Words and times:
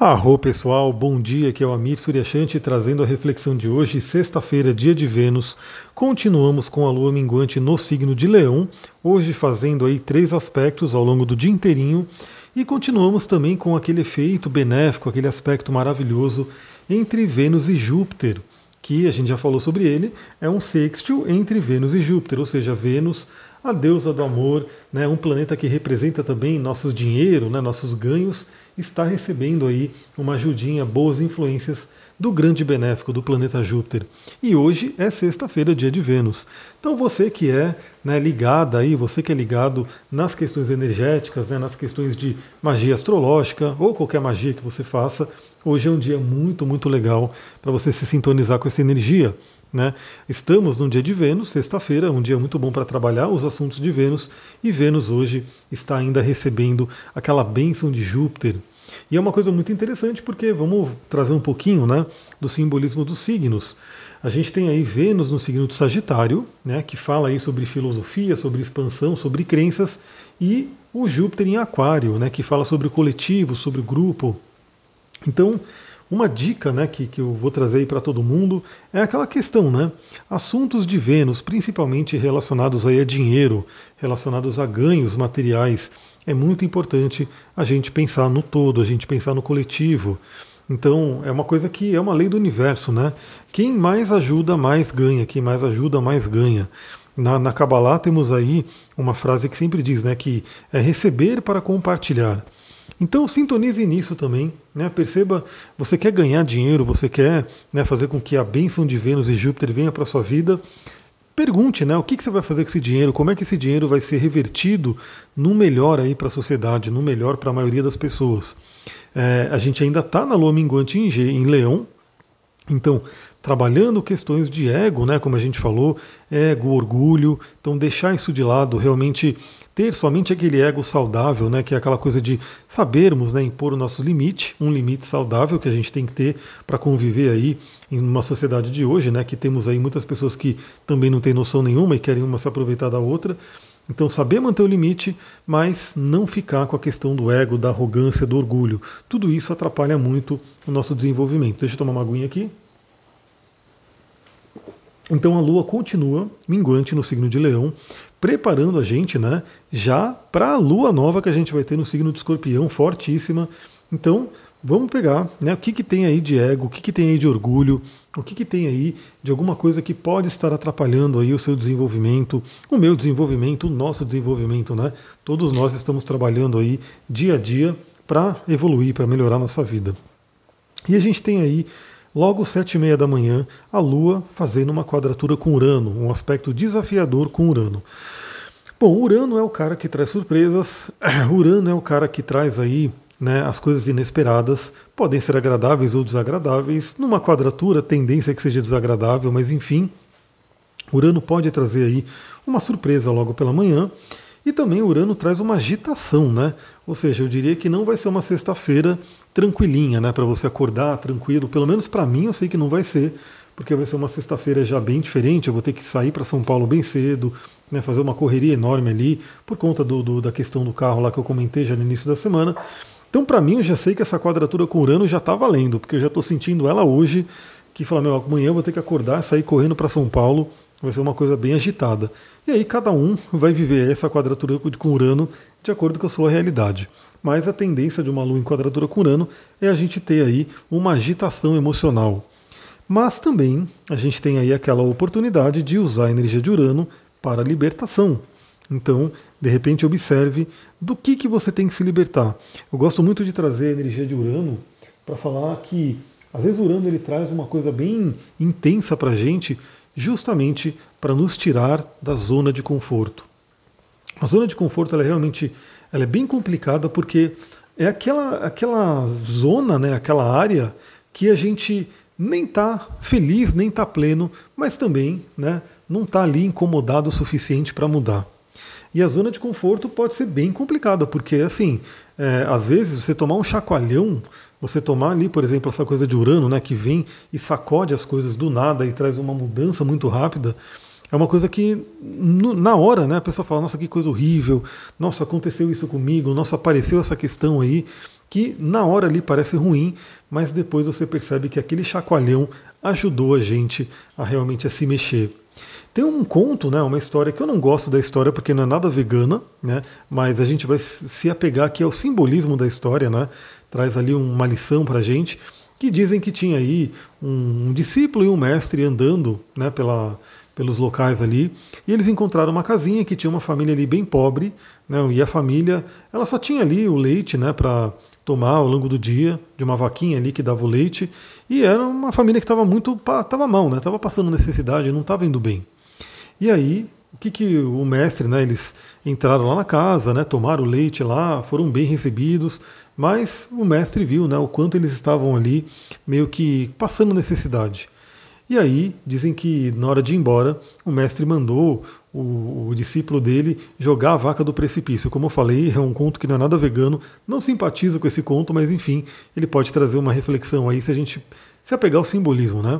Arro 0.00 0.38
pessoal, 0.38 0.92
bom 0.92 1.20
dia, 1.20 1.48
aqui 1.48 1.64
é 1.64 1.66
o 1.66 1.72
Amir 1.72 1.98
Suryashanti 1.98 2.60
trazendo 2.60 3.02
a 3.02 3.06
reflexão 3.06 3.56
de 3.56 3.68
hoje, 3.68 4.00
sexta-feira, 4.00 4.72
dia 4.72 4.94
de 4.94 5.08
Vênus. 5.08 5.56
Continuamos 5.92 6.68
com 6.68 6.86
a 6.86 6.92
lua 6.92 7.10
minguante 7.10 7.58
no 7.58 7.76
signo 7.76 8.14
de 8.14 8.28
Leão, 8.28 8.68
hoje 9.02 9.32
fazendo 9.32 9.84
aí 9.84 9.98
três 9.98 10.32
aspectos 10.32 10.94
ao 10.94 11.02
longo 11.02 11.26
do 11.26 11.34
dia 11.34 11.50
inteirinho 11.50 12.06
e 12.54 12.64
continuamos 12.64 13.26
também 13.26 13.56
com 13.56 13.74
aquele 13.74 14.02
efeito 14.02 14.48
benéfico, 14.48 15.08
aquele 15.08 15.26
aspecto 15.26 15.72
maravilhoso 15.72 16.46
entre 16.88 17.26
Vênus 17.26 17.68
e 17.68 17.74
Júpiter, 17.74 18.40
que 18.80 19.08
a 19.08 19.10
gente 19.10 19.26
já 19.26 19.36
falou 19.36 19.58
sobre 19.58 19.82
ele, 19.82 20.14
é 20.40 20.48
um 20.48 20.60
sextil 20.60 21.24
entre 21.26 21.58
Vênus 21.58 21.92
e 21.92 22.00
Júpiter, 22.00 22.38
ou 22.38 22.46
seja, 22.46 22.72
Vênus 22.72 23.26
a 23.62 23.72
deusa 23.72 24.12
do 24.12 24.22
amor, 24.22 24.66
né, 24.92 25.06
um 25.06 25.16
planeta 25.16 25.56
que 25.56 25.66
representa 25.66 26.22
também 26.22 26.58
nosso 26.58 26.92
dinheiro, 26.92 27.50
né, 27.50 27.60
nossos 27.60 27.94
ganhos, 27.94 28.46
está 28.76 29.04
recebendo 29.04 29.66
aí 29.66 29.90
uma 30.16 30.34
ajudinha, 30.34 30.84
boas 30.84 31.20
influências 31.20 31.88
do 32.18 32.32
grande 32.32 32.64
benéfico 32.64 33.12
do 33.12 33.22
planeta 33.22 33.62
Júpiter. 33.62 34.04
E 34.42 34.56
hoje 34.56 34.94
é 34.98 35.08
sexta-feira, 35.08 35.74
dia 35.74 35.90
de 35.90 36.00
Vênus. 36.00 36.46
Então 36.80 36.96
você 36.96 37.30
que 37.30 37.50
é 37.50 37.74
né, 38.04 38.18
ligada 38.18 38.78
aí, 38.78 38.96
você 38.96 39.22
que 39.22 39.30
é 39.30 39.34
ligado 39.34 39.86
nas 40.10 40.34
questões 40.34 40.68
energéticas, 40.70 41.48
né, 41.48 41.58
nas 41.58 41.74
questões 41.76 42.16
de 42.16 42.36
magia 42.60 42.94
astrológica 42.94 43.76
ou 43.78 43.94
qualquer 43.94 44.20
magia 44.20 44.52
que 44.52 44.62
você 44.62 44.82
faça, 44.82 45.28
hoje 45.64 45.88
é 45.88 45.90
um 45.90 45.98
dia 45.98 46.18
muito, 46.18 46.66
muito 46.66 46.88
legal 46.88 47.32
para 47.62 47.70
você 47.70 47.92
se 47.92 48.04
sintonizar 48.04 48.58
com 48.58 48.66
essa 48.66 48.80
energia. 48.80 49.34
Né? 49.72 49.92
Estamos 50.28 50.78
num 50.78 50.88
dia 50.88 51.02
de 51.02 51.12
Vênus, 51.12 51.50
sexta-feira, 51.50 52.10
um 52.10 52.22
dia 52.22 52.38
muito 52.38 52.58
bom 52.58 52.72
para 52.72 52.84
trabalhar 52.84 53.28
os 53.28 53.44
assuntos 53.44 53.78
de 53.78 53.90
Vênus, 53.90 54.30
e 54.64 54.72
Vênus 54.72 55.10
hoje 55.10 55.44
está 55.70 55.98
ainda 55.98 56.22
recebendo 56.22 56.88
aquela 57.14 57.44
bênção 57.44 57.90
de 57.92 58.02
Júpiter. 58.02 58.56
E 59.10 59.16
é 59.16 59.20
uma 59.20 59.32
coisa 59.32 59.52
muito 59.52 59.70
interessante 59.70 60.22
porque 60.22 60.52
vamos 60.52 60.90
trazer 61.10 61.32
um 61.32 61.40
pouquinho 61.40 61.86
né, 61.86 62.06
do 62.40 62.48
simbolismo 62.48 63.04
dos 63.04 63.18
signos. 63.18 63.76
A 64.22 64.30
gente 64.30 64.50
tem 64.50 64.68
aí 64.70 64.82
Vênus 64.82 65.30
no 65.30 65.38
signo 65.38 65.66
de 65.66 65.74
Sagitário, 65.74 66.46
né, 66.64 66.82
que 66.82 66.96
fala 66.96 67.28
aí 67.28 67.38
sobre 67.38 67.66
filosofia, 67.66 68.36
sobre 68.36 68.62
expansão, 68.62 69.14
sobre 69.14 69.44
crenças, 69.44 69.98
e 70.40 70.70
o 70.94 71.06
Júpiter 71.06 71.46
em 71.46 71.58
Aquário, 71.58 72.18
né, 72.18 72.30
que 72.30 72.42
fala 72.42 72.64
sobre 72.64 72.86
o 72.86 72.90
coletivo, 72.90 73.54
sobre 73.54 73.80
o 73.80 73.84
grupo. 73.84 74.38
Então, 75.26 75.60
uma 76.10 76.28
dica 76.28 76.72
né, 76.72 76.86
que, 76.86 77.06
que 77.06 77.20
eu 77.20 77.32
vou 77.34 77.50
trazer 77.50 77.86
para 77.86 78.00
todo 78.00 78.22
mundo 78.22 78.62
é 78.92 79.02
aquela 79.02 79.26
questão, 79.26 79.70
né? 79.70 79.92
Assuntos 80.28 80.86
de 80.86 80.98
Vênus, 80.98 81.42
principalmente 81.42 82.16
relacionados 82.16 82.86
aí 82.86 83.00
a 83.00 83.04
dinheiro, 83.04 83.66
relacionados 83.98 84.58
a 84.58 84.64
ganhos 84.64 85.16
materiais, 85.16 85.90
é 86.26 86.32
muito 86.32 86.64
importante 86.64 87.28
a 87.56 87.64
gente 87.64 87.90
pensar 87.90 88.28
no 88.28 88.42
todo, 88.42 88.80
a 88.80 88.84
gente 88.84 89.06
pensar 89.06 89.34
no 89.34 89.42
coletivo. 89.42 90.18
Então, 90.68 91.22
é 91.24 91.30
uma 91.30 91.44
coisa 91.44 91.68
que 91.68 91.94
é 91.94 92.00
uma 92.00 92.12
lei 92.12 92.28
do 92.28 92.36
universo, 92.36 92.92
né? 92.92 93.12
Quem 93.50 93.72
mais 93.72 94.12
ajuda, 94.12 94.56
mais 94.56 94.90
ganha. 94.90 95.24
Quem 95.24 95.40
mais 95.40 95.64
ajuda, 95.64 96.00
mais 96.00 96.26
ganha. 96.26 96.68
Na, 97.16 97.38
na 97.38 97.52
Kabbalah 97.52 97.98
temos 97.98 98.30
aí 98.30 98.64
uma 98.96 99.14
frase 99.14 99.48
que 99.48 99.56
sempre 99.56 99.82
diz, 99.82 100.04
né? 100.04 100.14
Que 100.14 100.44
é 100.70 100.78
receber 100.78 101.40
para 101.40 101.60
compartilhar. 101.60 102.44
Então 103.00 103.28
sintonize 103.28 103.84
nisso 103.86 104.14
também, 104.16 104.52
né? 104.74 104.88
Perceba, 104.88 105.44
você 105.76 105.96
quer 105.96 106.10
ganhar 106.10 106.42
dinheiro, 106.44 106.84
você 106.84 107.08
quer 107.08 107.46
né, 107.72 107.84
fazer 107.84 108.08
com 108.08 108.20
que 108.20 108.36
a 108.36 108.42
bênção 108.42 108.86
de 108.86 108.98
Vênus 108.98 109.28
e 109.28 109.36
Júpiter 109.36 109.72
venha 109.72 109.92
para 109.92 110.04
sua 110.04 110.22
vida. 110.22 110.60
Pergunte, 111.36 111.84
né? 111.84 111.96
O 111.96 112.02
que, 112.02 112.16
que 112.16 112.24
você 112.24 112.30
vai 112.30 112.42
fazer 112.42 112.64
com 112.64 112.70
esse 112.70 112.80
dinheiro? 112.80 113.12
Como 113.12 113.30
é 113.30 113.36
que 113.36 113.44
esse 113.44 113.56
dinheiro 113.56 113.86
vai 113.86 114.00
ser 114.00 114.16
revertido 114.16 114.96
no 115.36 115.54
melhor 115.54 116.00
aí 116.00 116.12
para 116.12 116.26
a 116.26 116.30
sociedade, 116.30 116.90
no 116.90 117.00
melhor 117.00 117.36
para 117.36 117.50
a 117.50 117.52
maioria 117.52 117.82
das 117.82 117.94
pessoas? 117.94 118.56
É, 119.14 119.48
a 119.52 119.58
gente 119.58 119.84
ainda 119.84 120.00
está 120.00 120.26
na 120.26 120.34
lua 120.34 120.52
minguante 120.52 120.98
em, 120.98 121.08
G, 121.08 121.30
em 121.30 121.44
Leão, 121.44 121.86
então 122.68 123.02
trabalhando 123.40 124.02
questões 124.02 124.50
de 124.50 124.68
ego, 124.68 125.06
né, 125.06 125.18
como 125.18 125.36
a 125.36 125.38
gente 125.38 125.58
falou, 125.58 125.96
ego, 126.30 126.70
orgulho, 126.70 127.38
então 127.60 127.78
deixar 127.78 128.14
isso 128.14 128.32
de 128.32 128.42
lado, 128.42 128.76
realmente 128.76 129.36
ter 129.74 129.94
somente 129.94 130.32
aquele 130.32 130.60
ego 130.60 130.82
saudável, 130.82 131.48
né, 131.48 131.62
que 131.62 131.72
é 131.72 131.78
aquela 131.78 131.96
coisa 131.96 132.20
de 132.20 132.38
sabermos 132.66 133.32
né, 133.32 133.42
impor 133.42 133.72
o 133.72 133.76
nosso 133.76 134.02
limite, 134.02 134.56
um 134.60 134.72
limite 134.72 135.06
saudável 135.06 135.58
que 135.58 135.68
a 135.68 135.72
gente 135.72 135.92
tem 135.92 136.04
que 136.04 136.12
ter 136.12 136.36
para 136.66 136.76
conviver 136.76 137.30
aí 137.30 137.56
em 137.90 138.00
uma 138.00 138.22
sociedade 138.22 138.72
de 138.72 138.84
hoje, 138.84 139.10
né, 139.10 139.22
que 139.22 139.36
temos 139.36 139.68
aí 139.68 139.78
muitas 139.78 140.04
pessoas 140.04 140.34
que 140.34 140.56
também 140.84 141.08
não 141.08 141.20
têm 141.20 141.32
noção 141.32 141.62
nenhuma 141.62 141.94
e 141.94 142.00
querem 142.00 142.24
uma 142.24 142.38
se 142.38 142.48
aproveitar 142.48 142.88
da 142.88 142.98
outra. 142.98 143.36
Então, 143.88 144.10
saber 144.10 144.38
manter 144.38 144.62
o 144.62 144.66
limite, 144.66 145.16
mas 145.46 145.94
não 145.96 146.26
ficar 146.26 146.66
com 146.66 146.76
a 146.76 146.78
questão 146.78 147.16
do 147.16 147.30
ego, 147.30 147.56
da 147.56 147.70
arrogância, 147.70 148.26
do 148.26 148.36
orgulho. 148.36 148.82
Tudo 149.08 149.32
isso 149.32 149.50
atrapalha 149.50 149.96
muito 149.96 150.38
o 150.66 150.70
nosso 150.70 150.94
desenvolvimento. 150.94 151.60
Deixa 151.60 151.74
eu 151.74 151.78
tomar 151.78 151.92
uma 151.92 152.02
aguinha 152.02 152.26
aqui. 152.26 152.50
Então 155.10 155.36
a 155.38 155.40
Lua 155.40 155.64
continua 155.64 156.28
minguante 156.46 156.94
no 156.94 157.02
signo 157.02 157.28
de 157.28 157.38
Leão, 157.38 157.72
preparando 158.20 158.78
a 158.78 158.84
gente, 158.84 159.18
né, 159.18 159.42
já 159.72 160.12
para 160.12 160.52
a 160.52 160.56
Lua 160.58 160.92
nova 160.92 161.22
que 161.22 161.28
a 161.28 161.32
gente 161.32 161.52
vai 161.52 161.64
ter 161.64 161.76
no 161.76 161.86
signo 161.86 162.12
de 162.12 162.18
Escorpião, 162.18 162.68
fortíssima. 162.68 163.48
Então 163.92 164.28
vamos 164.62 164.90
pegar, 164.90 165.30
né, 165.40 165.54
o 165.54 165.56
que, 165.56 165.72
que 165.72 165.84
tem 165.84 166.04
aí 166.04 166.20
de 166.20 166.38
ego, 166.38 166.66
o 166.66 166.68
que, 166.68 166.82
que 166.82 166.92
tem 166.92 167.10
aí 167.10 167.18
de 167.18 167.28
orgulho, 167.28 167.80
o 168.16 168.22
que, 168.22 168.34
que 168.34 168.44
tem 168.44 168.66
aí 168.66 168.94
de 169.22 169.30
alguma 169.30 169.54
coisa 169.54 169.80
que 169.80 169.94
pode 169.94 170.28
estar 170.28 170.52
atrapalhando 170.52 171.20
aí 171.20 171.32
o 171.32 171.38
seu 171.38 171.54
desenvolvimento, 171.54 172.42
o 172.70 172.76
meu 172.76 172.96
desenvolvimento, 172.96 173.68
o 173.68 173.70
nosso 173.70 174.04
desenvolvimento, 174.04 174.74
né? 174.74 174.92
Todos 175.24 175.52
nós 175.52 175.74
estamos 175.74 176.02
trabalhando 176.02 176.58
aí 176.58 176.80
dia 177.08 177.34
a 177.34 177.38
dia 177.38 177.76
para 178.06 178.36
evoluir, 178.48 178.92
para 178.92 179.06
melhorar 179.06 179.38
nossa 179.38 179.62
vida. 179.62 179.94
E 180.88 180.96
a 180.96 181.00
gente 181.00 181.22
tem 181.22 181.40
aí 181.40 181.66
Logo 182.18 182.44
sete 182.44 182.74
e 182.74 182.78
meia 182.80 182.96
da 182.96 183.06
manhã, 183.06 183.46
a 183.72 183.78
Lua 183.78 184.24
fazendo 184.34 184.70
uma 184.70 184.82
quadratura 184.82 185.36
com 185.36 185.54
Urano, 185.54 185.96
um 186.02 186.10
aspecto 186.10 186.52
desafiador 186.52 187.28
com 187.28 187.48
Urano. 187.48 187.80
Bom, 188.80 188.92
Urano 188.92 189.38
é 189.38 189.42
o 189.44 189.48
cara 189.48 189.76
que 189.76 189.86
traz 189.86 190.10
surpresas, 190.10 190.90
Urano 191.30 191.70
é 191.70 191.74
o 191.74 191.80
cara 191.80 192.08
que 192.08 192.20
traz 192.20 192.58
aí 192.58 192.90
né, 193.20 193.44
as 193.46 193.60
coisas 193.60 193.86
inesperadas, 193.86 194.72
podem 194.96 195.20
ser 195.20 195.36
agradáveis 195.36 195.94
ou 195.94 196.02
desagradáveis. 196.02 196.96
Numa 196.98 197.20
quadratura, 197.20 197.80
tendência 197.80 198.32
é 198.32 198.34
que 198.34 198.42
seja 198.42 198.60
desagradável, 198.60 199.30
mas 199.30 199.52
enfim, 199.52 199.88
Urano 200.92 201.22
pode 201.22 201.48
trazer 201.52 201.84
aí 201.84 202.04
uma 202.44 202.58
surpresa 202.58 203.12
logo 203.12 203.32
pela 203.32 203.52
manhã. 203.52 203.88
E 204.48 204.52
também 204.52 204.80
Urano 204.80 205.14
traz 205.14 205.40
uma 205.40 205.56
agitação, 205.56 206.32
né? 206.32 206.54
Ou 206.86 206.94
seja, 206.94 207.22
eu 207.22 207.28
diria 207.28 207.54
que 207.54 207.68
não 207.68 207.84
vai 207.84 207.98
ser 207.98 208.08
uma 208.08 208.22
sexta-feira 208.22 208.98
tranquilinha, 209.34 210.00
né? 210.00 210.10
Para 210.10 210.24
você 210.24 210.46
acordar 210.46 210.96
tranquilo. 210.96 211.50
Pelo 211.50 211.66
menos 211.66 211.86
para 211.86 212.06
mim 212.06 212.24
eu 212.24 212.32
sei 212.32 212.48
que 212.48 212.56
não 212.56 212.70
vai 212.70 212.82
ser, 212.82 213.12
porque 213.54 213.74
vai 213.74 213.84
ser 213.84 213.96
uma 213.96 214.08
sexta-feira 214.08 214.64
já 214.64 214.80
bem 214.80 215.02
diferente. 215.02 215.48
Eu 215.48 215.52
vou 215.52 215.60
ter 215.60 215.74
que 215.74 215.84
sair 215.84 216.12
para 216.12 216.24
São 216.24 216.42
Paulo 216.42 216.66
bem 216.66 216.82
cedo, 216.82 217.30
né? 217.70 217.82
fazer 217.82 218.00
uma 218.00 218.14
correria 218.14 218.54
enorme 218.54 218.88
ali, 218.88 219.20
por 219.44 219.58
conta 219.58 219.84
do, 219.84 220.02
do, 220.02 220.22
da 220.22 220.32
questão 220.32 220.64
do 220.64 220.72
carro 220.72 221.02
lá 221.02 221.12
que 221.12 221.18
eu 221.18 221.24
comentei 221.24 221.66
já 221.66 221.76
no 221.76 221.82
início 221.82 222.08
da 222.08 222.16
semana. 222.16 222.56
Então, 223.10 223.26
para 223.26 223.42
mim, 223.42 223.56
eu 223.56 223.62
já 223.62 223.76
sei 223.76 223.94
que 223.94 224.00
essa 224.00 224.18
quadratura 224.18 224.66
com 224.66 224.80
Urano 224.80 225.06
já 225.06 225.18
está 225.18 225.34
valendo, 225.34 225.78
porque 225.78 225.96
eu 225.96 226.00
já 226.00 226.06
estou 226.06 226.22
sentindo 226.22 226.66
ela 226.66 226.84
hoje, 226.84 227.26
que 227.74 227.84
fala, 227.84 228.00
meu, 228.00 228.16
amanhã 228.16 228.46
eu 228.46 228.54
vou 228.54 228.62
ter 228.62 228.72
que 228.72 228.78
acordar, 228.78 229.20
sair 229.20 229.42
correndo 229.42 229.76
para 229.76 229.90
São 229.90 230.08
Paulo 230.08 230.48
Vai 230.80 230.92
ser 230.92 231.00
uma 231.00 231.14
coisa 231.14 231.36
bem 231.36 231.54
agitada. 231.54 232.10
E 232.46 232.52
aí 232.52 232.64
cada 232.64 232.92
um 232.92 233.16
vai 233.32 233.52
viver 233.52 233.90
essa 233.90 234.08
quadratura 234.08 234.58
com 234.58 234.88
Urano 234.90 235.28
de 235.62 235.70
acordo 235.70 235.98
com 235.98 236.06
a 236.06 236.10
sua 236.10 236.30
realidade. 236.30 236.88
Mas 237.22 237.48
a 237.48 237.52
tendência 237.52 238.02
de 238.02 238.10
uma 238.10 238.22
Lua 238.22 238.38
em 238.38 238.44
quadratura 238.44 238.86
com 238.86 239.00
Urano 239.00 239.28
é 239.60 239.68
a 239.68 239.74
gente 239.74 239.98
ter 239.98 240.24
aí 240.24 240.46
uma 240.70 240.92
agitação 240.92 241.56
emocional. 241.56 242.24
Mas 242.88 243.20
também 243.20 243.66
a 243.90 243.96
gente 243.96 244.22
tem 244.22 244.38
aí 244.38 244.52
aquela 244.52 244.82
oportunidade 244.82 245.62
de 245.62 245.78
usar 245.78 246.06
a 246.06 246.10
energia 246.10 246.40
de 246.40 246.50
Urano 246.50 246.88
para 247.20 247.42
libertação. 247.42 248.20
Então, 248.70 249.10
de 249.40 249.48
repente, 249.48 249.84
observe 249.84 250.46
do 250.80 250.94
que, 250.94 251.16
que 251.16 251.26
você 251.26 251.50
tem 251.50 251.66
que 251.66 251.74
se 251.74 251.82
libertar. 251.82 252.36
Eu 252.72 252.78
gosto 252.78 253.02
muito 253.02 253.24
de 253.24 253.32
trazer 253.32 253.68
a 253.68 253.80
energia 253.80 254.06
de 254.06 254.14
Urano 254.14 254.58
para 255.04 255.16
falar 255.16 255.56
que, 255.56 255.98
às 256.32 256.44
vezes, 256.44 256.58
Urano 256.58 256.86
ele 256.86 256.98
traz 256.98 257.30
uma 257.30 257.46
coisa 257.46 257.72
bem 257.72 258.14
intensa 258.38 258.96
para 258.96 259.10
a 259.10 259.16
gente, 259.16 259.58
justamente 259.98 260.78
para 261.00 261.12
nos 261.12 261.36
tirar 261.36 261.84
da 262.00 262.14
zona 262.14 262.52
de 262.52 262.62
conforto. 262.62 263.24
A 264.20 264.26
zona 264.26 264.46
de 264.46 264.54
conforto 264.54 264.94
ela 264.94 265.02
é 265.02 265.06
realmente 265.06 265.52
ela 265.92 266.04
é 266.04 266.06
bem 266.06 266.24
complicada 266.24 266.88
porque 266.88 267.32
é 267.76 267.86
aquela, 267.86 268.36
aquela 268.36 269.06
zona, 269.08 269.78
né, 269.78 269.94
aquela 269.94 270.30
área 270.30 270.74
que 271.12 271.28
a 271.28 271.34
gente 271.34 271.88
nem 272.16 272.44
está 272.44 272.86
feliz, 273.00 273.54
nem 273.54 273.68
está 273.68 273.84
pleno, 273.84 274.30
mas 274.56 274.76
também 274.76 275.24
né, 275.36 275.62
não 275.88 276.02
está 276.02 276.22
ali 276.22 276.44
incomodado 276.44 277.08
o 277.08 277.12
suficiente 277.12 277.74
para 277.74 277.88
mudar. 277.88 278.24
E 278.94 279.02
a 279.02 279.08
zona 279.08 279.30
de 279.30 279.40
conforto 279.40 279.88
pode 279.88 280.14
ser 280.14 280.26
bem 280.26 280.52
complicada, 280.52 281.06
porque 281.06 281.36
assim, 281.36 281.80
é, 282.16 282.46
às 282.48 282.66
vezes 282.66 283.02
você 283.02 283.14
tomar 283.14 283.34
um 283.34 283.44
chacoalhão 283.44 284.22
você 284.60 284.80
tomar 284.80 285.12
ali, 285.12 285.28
por 285.28 285.44
exemplo, 285.44 285.70
essa 285.70 285.84
coisa 285.84 286.06
de 286.06 286.16
Urano, 286.16 286.48
né, 286.48 286.58
que 286.60 286.74
vem 286.74 287.06
e 287.32 287.38
sacode 287.38 287.94
as 287.94 288.04
coisas 288.04 288.34
do 288.34 288.50
nada 288.50 288.84
e 288.84 288.92
traz 288.92 289.18
uma 289.18 289.32
mudança 289.32 289.84
muito 289.84 290.08
rápida, 290.08 290.54
é 291.10 291.16
uma 291.16 291.26
coisa 291.26 291.48
que 291.48 291.82
na 292.02 292.76
hora, 292.76 293.06
né, 293.06 293.16
a 293.16 293.20
pessoa 293.20 293.44
fala, 293.44 293.62
nossa, 293.62 293.78
que 293.78 293.88
coisa 293.88 294.10
horrível, 294.10 294.62
nossa, 294.98 295.24
aconteceu 295.24 295.70
isso 295.70 295.86
comigo, 295.86 296.34
nossa, 296.34 296.56
apareceu 296.56 297.00
essa 297.00 297.16
questão 297.16 297.60
aí. 297.60 297.86
que 298.30 298.54
na 298.58 298.84
hora 298.84 299.06
ali 299.06 299.20
parece 299.20 299.56
ruim, 299.56 299.94
mas 300.30 300.52
depois 300.52 300.86
você 300.86 301.06
percebe 301.06 301.48
que 301.48 301.58
aquele 301.58 301.82
chacoalhão 301.82 302.48
ajudou 302.82 303.34
a 303.34 303.40
gente 303.40 303.88
a 304.16 304.24
realmente 304.24 304.66
a 304.66 304.70
se 304.70 304.86
mexer. 304.86 305.34
Tem 305.94 306.04
um 306.04 306.22
conto, 306.22 306.70
né, 306.70 306.80
uma 306.82 306.98
história 306.98 307.32
que 307.32 307.42
eu 307.42 307.46
não 307.46 307.58
gosto 307.58 307.90
da 307.90 307.98
história 307.98 308.30
porque 308.30 308.54
não 308.54 308.62
é 308.64 308.66
nada 308.66 308.88
vegana, 308.88 309.40
né, 309.62 309.82
mas 310.08 310.38
a 310.40 310.44
gente 310.44 310.66
vai 310.66 310.78
se 310.78 311.30
apegar 311.30 311.66
aqui 311.66 311.82
ao 311.82 311.90
simbolismo 311.90 312.56
da 312.56 312.66
história, 312.66 313.10
né, 313.10 313.28
traz 313.70 313.96
ali 313.96 314.14
uma 314.14 314.46
lição 314.46 314.84
para 314.84 314.98
a 314.98 315.02
gente, 315.02 315.38
que 315.78 315.90
dizem 315.90 316.18
que 316.18 316.32
tinha 316.32 316.58
aí 316.58 316.90
um, 317.22 317.72
discípulo 317.72 318.24
e 318.24 318.28
um 318.28 318.36
mestre 318.36 318.82
andando 318.82 319.38
né, 319.56 319.70
pela, 319.70 320.18
pelos 320.54 320.78
locais 320.78 321.22
ali, 321.22 321.52
e 321.86 321.92
eles 321.92 322.08
encontraram 322.08 322.50
uma 322.50 322.64
casinha 322.64 323.04
que 323.04 323.14
tinha 323.14 323.30
uma 323.30 323.40
família 323.40 323.72
ali 323.72 323.86
bem 323.86 324.04
pobre, 324.04 324.52
né, 324.88 324.98
e 325.12 325.22
a 325.22 325.26
família, 325.26 325.84
ela 326.12 326.24
só 326.24 326.38
tinha 326.38 326.62
ali 326.62 326.88
o 326.88 326.96
leite, 326.96 327.38
né, 327.38 327.52
para 327.52 327.92
tomar 328.24 328.56
ao 328.56 328.66
longo 328.66 328.88
do 328.88 328.98
dia, 328.98 329.38
de 329.56 329.64
uma 329.64 329.76
vaquinha 329.76 330.18
ali 330.18 330.32
que 330.32 330.42
dava 330.42 330.64
o 330.64 330.66
leite, 330.66 331.08
e 331.48 331.62
era 331.62 331.82
uma 331.86 332.10
família 332.10 332.40
que 332.40 332.44
estava 332.44 332.64
muito, 332.64 332.98
estava 333.20 333.46
mal, 333.46 333.70
né, 333.70 333.78
estava 333.78 333.98
passando 333.98 334.30
necessidade, 334.30 334.90
não 334.90 335.02
estava 335.02 335.24
indo 335.24 335.38
bem. 335.38 335.64
E 336.40 336.50
aí, 336.50 336.86
o 337.12 337.16
que, 337.18 337.30
que 337.30 337.58
o 337.58 337.84
mestre, 337.84 338.28
né, 338.28 338.42
eles 338.42 338.74
entraram 339.04 339.46
lá 339.46 339.54
na 339.54 339.64
casa, 339.64 340.12
né, 340.12 340.24
tomaram 340.24 340.64
o 340.64 340.66
leite 340.66 341.02
lá, 341.02 341.42
foram 341.42 341.70
bem 341.70 341.84
recebidos, 341.84 342.60
mas 342.96 343.48
o 343.50 343.64
mestre 343.64 344.04
viu 344.04 344.28
né, 344.28 344.36
o 344.36 344.48
quanto 344.48 344.76
eles 344.76 344.92
estavam 344.92 345.34
ali 345.34 345.66
meio 346.06 346.28
que 346.28 346.70
passando 346.78 347.14
necessidade. 347.14 347.88
E 348.50 348.58
aí, 348.58 348.94
dizem 349.06 349.34
que 349.34 349.70
na 349.72 349.88
hora 349.88 350.02
de 350.02 350.14
ir 350.14 350.16
embora, 350.16 350.58
o 350.82 350.90
mestre 350.90 351.26
mandou 351.26 351.84
o, 352.12 352.68
o, 352.70 352.74
discípulo 352.74 353.20
dele 353.20 353.58
jogar 353.78 354.14
a 354.14 354.16
vaca 354.16 354.42
do 354.42 354.54
precipício. 354.54 355.10
Como 355.10 355.26
eu 355.26 355.30
falei, 355.30 355.70
é 355.70 355.78
um 355.78 355.92
conto 355.92 356.18
que 356.18 356.26
não 356.26 356.36
é 356.36 356.38
nada 356.38 356.56
vegano, 356.56 356.98
não 357.26 357.42
simpatizo 357.42 358.00
com 358.00 358.08
esse 358.08 358.22
conto, 358.22 358.54
mas 358.54 358.70
enfim, 358.70 359.04
ele 359.36 359.46
pode 359.46 359.70
trazer 359.70 359.98
uma 359.98 360.14
reflexão 360.14 360.66
aí 360.66 360.80
se 360.80 360.90
a 360.90 360.94
gente 360.94 361.22
se 361.62 361.74
apegar 361.74 361.98
ao 361.98 362.06
simbolismo, 362.06 362.62
né? 362.62 362.78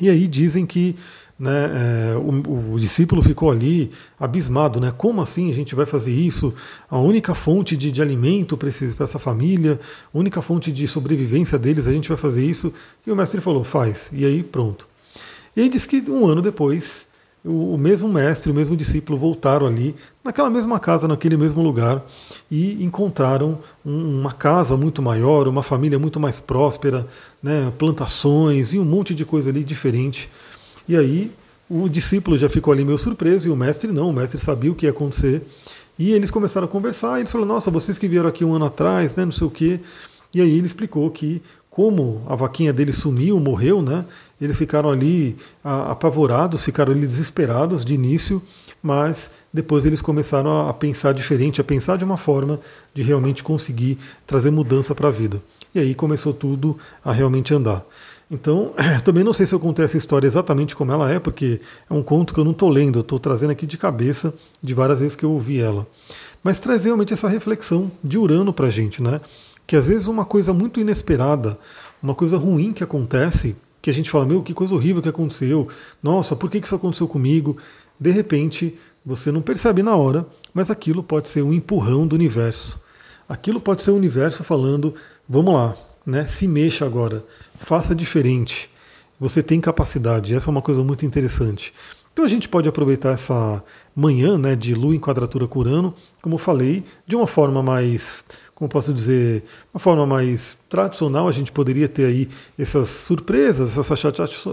E 0.00 0.10
aí 0.10 0.26
dizem 0.26 0.66
que 0.66 0.96
né, 1.38 2.12
é, 2.12 2.16
o, 2.16 2.74
o, 2.74 2.80
discípulo 2.80 3.22
ficou 3.22 3.50
ali 3.50 3.90
abismado, 4.18 4.80
né? 4.80 4.92
Como 4.96 5.20
assim 5.20 5.50
a 5.50 5.54
gente 5.54 5.74
vai 5.74 5.84
fazer 5.84 6.12
isso? 6.12 6.54
A 6.90 6.98
única 6.98 7.34
fonte 7.34 7.76
de, 7.76 7.92
de 7.92 8.00
alimento 8.00 8.56
para 8.56 8.68
essa 8.68 9.18
família, 9.18 9.78
única 10.14 10.40
fonte 10.40 10.72
de 10.72 10.88
sobrevivência 10.88 11.58
deles, 11.58 11.86
a 11.86 11.92
gente 11.92 12.08
vai 12.08 12.16
fazer 12.16 12.44
isso? 12.44 12.72
E 13.06 13.10
o 13.10 13.16
mestre 13.16 13.40
falou, 13.40 13.64
faz. 13.64 14.10
E 14.14 14.24
aí 14.24 14.42
pronto. 14.42 14.88
E 15.54 15.60
aí 15.60 15.68
diz 15.68 15.84
que 15.84 16.02
um 16.08 16.26
ano 16.26 16.40
depois, 16.40 17.06
o, 17.44 17.74
o 17.74 17.78
mesmo 17.78 18.08
mestre, 18.08 18.50
o 18.50 18.54
mesmo 18.54 18.74
discípulo 18.74 19.18
voltaram 19.18 19.66
ali, 19.66 19.94
naquela 20.24 20.48
mesma 20.48 20.80
casa, 20.80 21.06
naquele 21.06 21.36
mesmo 21.36 21.62
lugar, 21.62 22.02
e 22.50 22.82
encontraram 22.82 23.58
um, 23.84 24.20
uma 24.20 24.32
casa 24.32 24.74
muito 24.74 25.02
maior, 25.02 25.48
uma 25.48 25.62
família 25.62 25.98
muito 25.98 26.18
mais 26.18 26.40
próspera, 26.40 27.06
né, 27.42 27.70
plantações 27.78 28.72
e 28.72 28.78
um 28.78 28.84
monte 28.86 29.14
de 29.14 29.26
coisa 29.26 29.50
ali 29.50 29.62
diferente. 29.62 30.30
E 30.88 30.96
aí 30.96 31.32
o 31.68 31.88
discípulo 31.88 32.38
já 32.38 32.48
ficou 32.48 32.72
ali 32.72 32.84
meio 32.84 32.98
surpreso 32.98 33.48
e 33.48 33.50
o 33.50 33.56
mestre 33.56 33.90
não, 33.90 34.10
o 34.10 34.12
mestre 34.12 34.40
sabia 34.40 34.70
o 34.70 34.74
que 34.74 34.86
ia 34.86 34.90
acontecer. 34.90 35.42
E 35.98 36.12
eles 36.12 36.30
começaram 36.30 36.66
a 36.66 36.70
conversar, 36.70 37.16
e 37.16 37.22
eles 37.22 37.32
falaram, 37.32 37.54
nossa, 37.54 37.70
vocês 37.70 37.96
que 37.96 38.06
vieram 38.06 38.28
aqui 38.28 38.44
um 38.44 38.54
ano 38.54 38.66
atrás, 38.66 39.16
né, 39.16 39.24
não 39.24 39.32
sei 39.32 39.46
o 39.46 39.50
quê. 39.50 39.80
E 40.34 40.40
aí 40.40 40.58
ele 40.58 40.66
explicou 40.66 41.10
que 41.10 41.42
como 41.70 42.22
a 42.26 42.34
vaquinha 42.34 42.72
dele 42.72 42.92
sumiu, 42.92 43.38
morreu, 43.38 43.82
né? 43.82 44.06
Eles 44.40 44.56
ficaram 44.56 44.90
ali 44.90 45.36
apavorados, 45.62 46.64
ficaram 46.64 46.90
ali 46.92 47.06
desesperados 47.06 47.84
de 47.84 47.92
início, 47.92 48.42
mas 48.82 49.30
depois 49.52 49.84
eles 49.84 50.00
começaram 50.00 50.68
a 50.68 50.72
pensar 50.72 51.12
diferente, 51.12 51.60
a 51.60 51.64
pensar 51.64 51.98
de 51.98 52.04
uma 52.04 52.16
forma 52.16 52.58
de 52.94 53.02
realmente 53.02 53.42
conseguir 53.42 53.98
trazer 54.26 54.50
mudança 54.50 54.94
para 54.94 55.08
a 55.08 55.10
vida. 55.10 55.42
E 55.74 55.78
aí 55.78 55.94
começou 55.94 56.32
tudo 56.32 56.78
a 57.04 57.12
realmente 57.12 57.52
andar. 57.52 57.84
Então, 58.30 58.72
também 59.04 59.22
não 59.22 59.32
sei 59.32 59.46
se 59.46 59.54
eu 59.54 59.60
contei 59.60 59.84
essa 59.84 59.96
história 59.96 60.26
exatamente 60.26 60.74
como 60.74 60.92
ela 60.92 61.10
é, 61.10 61.18
porque 61.18 61.60
é 61.88 61.94
um 61.94 62.02
conto 62.02 62.34
que 62.34 62.40
eu 62.40 62.44
não 62.44 62.52
estou 62.52 62.68
lendo, 62.68 62.98
eu 62.98 63.02
estou 63.02 63.18
trazendo 63.18 63.50
aqui 63.50 63.66
de 63.66 63.78
cabeça 63.78 64.34
de 64.62 64.74
várias 64.74 64.98
vezes 64.98 65.16
que 65.16 65.24
eu 65.24 65.30
ouvi 65.30 65.60
ela. 65.60 65.86
Mas 66.42 66.60
traz 66.60 66.84
realmente 66.84 67.12
essa 67.12 67.28
reflexão 67.28 67.90
de 68.02 68.18
Urano 68.18 68.52
para 68.52 68.66
a 68.66 68.70
gente, 68.70 69.02
né? 69.02 69.20
Que 69.66 69.76
às 69.76 69.88
vezes 69.88 70.06
uma 70.06 70.24
coisa 70.24 70.52
muito 70.52 70.80
inesperada, 70.80 71.58
uma 72.02 72.14
coisa 72.14 72.36
ruim 72.36 72.72
que 72.72 72.84
acontece, 72.84 73.56
que 73.82 73.90
a 73.90 73.92
gente 73.92 74.10
fala, 74.10 74.26
meu, 74.26 74.42
que 74.42 74.54
coisa 74.54 74.74
horrível 74.74 75.02
que 75.02 75.08
aconteceu, 75.08 75.68
nossa, 76.02 76.34
por 76.36 76.50
que 76.50 76.58
isso 76.58 76.74
aconteceu 76.74 77.08
comigo? 77.08 77.56
De 77.98 78.10
repente, 78.10 78.76
você 79.04 79.30
não 79.30 79.40
percebe 79.40 79.82
na 79.82 79.94
hora, 79.94 80.26
mas 80.52 80.70
aquilo 80.70 81.02
pode 81.02 81.28
ser 81.28 81.42
um 81.42 81.52
empurrão 81.52 82.06
do 82.06 82.14
universo. 82.14 82.80
Aquilo 83.28 83.60
pode 83.60 83.82
ser 83.82 83.90
o 83.90 83.96
universo 83.96 84.44
falando, 84.44 84.94
vamos 85.28 85.54
lá, 85.54 85.76
né? 86.06 86.26
Se 86.26 86.46
mexa 86.46 86.86
agora 86.86 87.24
faça 87.58 87.94
diferente. 87.94 88.70
Você 89.18 89.42
tem 89.42 89.60
capacidade, 89.60 90.34
essa 90.34 90.48
é 90.48 90.52
uma 90.52 90.62
coisa 90.62 90.82
muito 90.82 91.06
interessante. 91.06 91.72
Então 92.12 92.24
a 92.24 92.28
gente 92.28 92.48
pode 92.48 92.66
aproveitar 92.66 93.10
essa 93.10 93.62
manhã 93.94 94.38
né, 94.38 94.56
de 94.56 94.74
lua 94.74 94.94
em 94.94 94.98
quadratura 94.98 95.46
com 95.46 95.58
Urano, 95.58 95.94
como 96.22 96.36
eu 96.36 96.38
falei, 96.38 96.82
de 97.06 97.14
uma 97.14 97.26
forma 97.26 97.62
mais, 97.62 98.24
como 98.54 98.70
posso 98.70 98.92
dizer, 98.92 99.44
uma 99.72 99.78
forma 99.78 100.06
mais 100.06 100.56
tradicional, 100.68 101.28
a 101.28 101.32
gente 101.32 101.52
poderia 101.52 101.86
ter 101.88 102.06
aí 102.06 102.28
essas 102.58 102.88
surpresas, 102.88 103.76
essas 103.76 103.98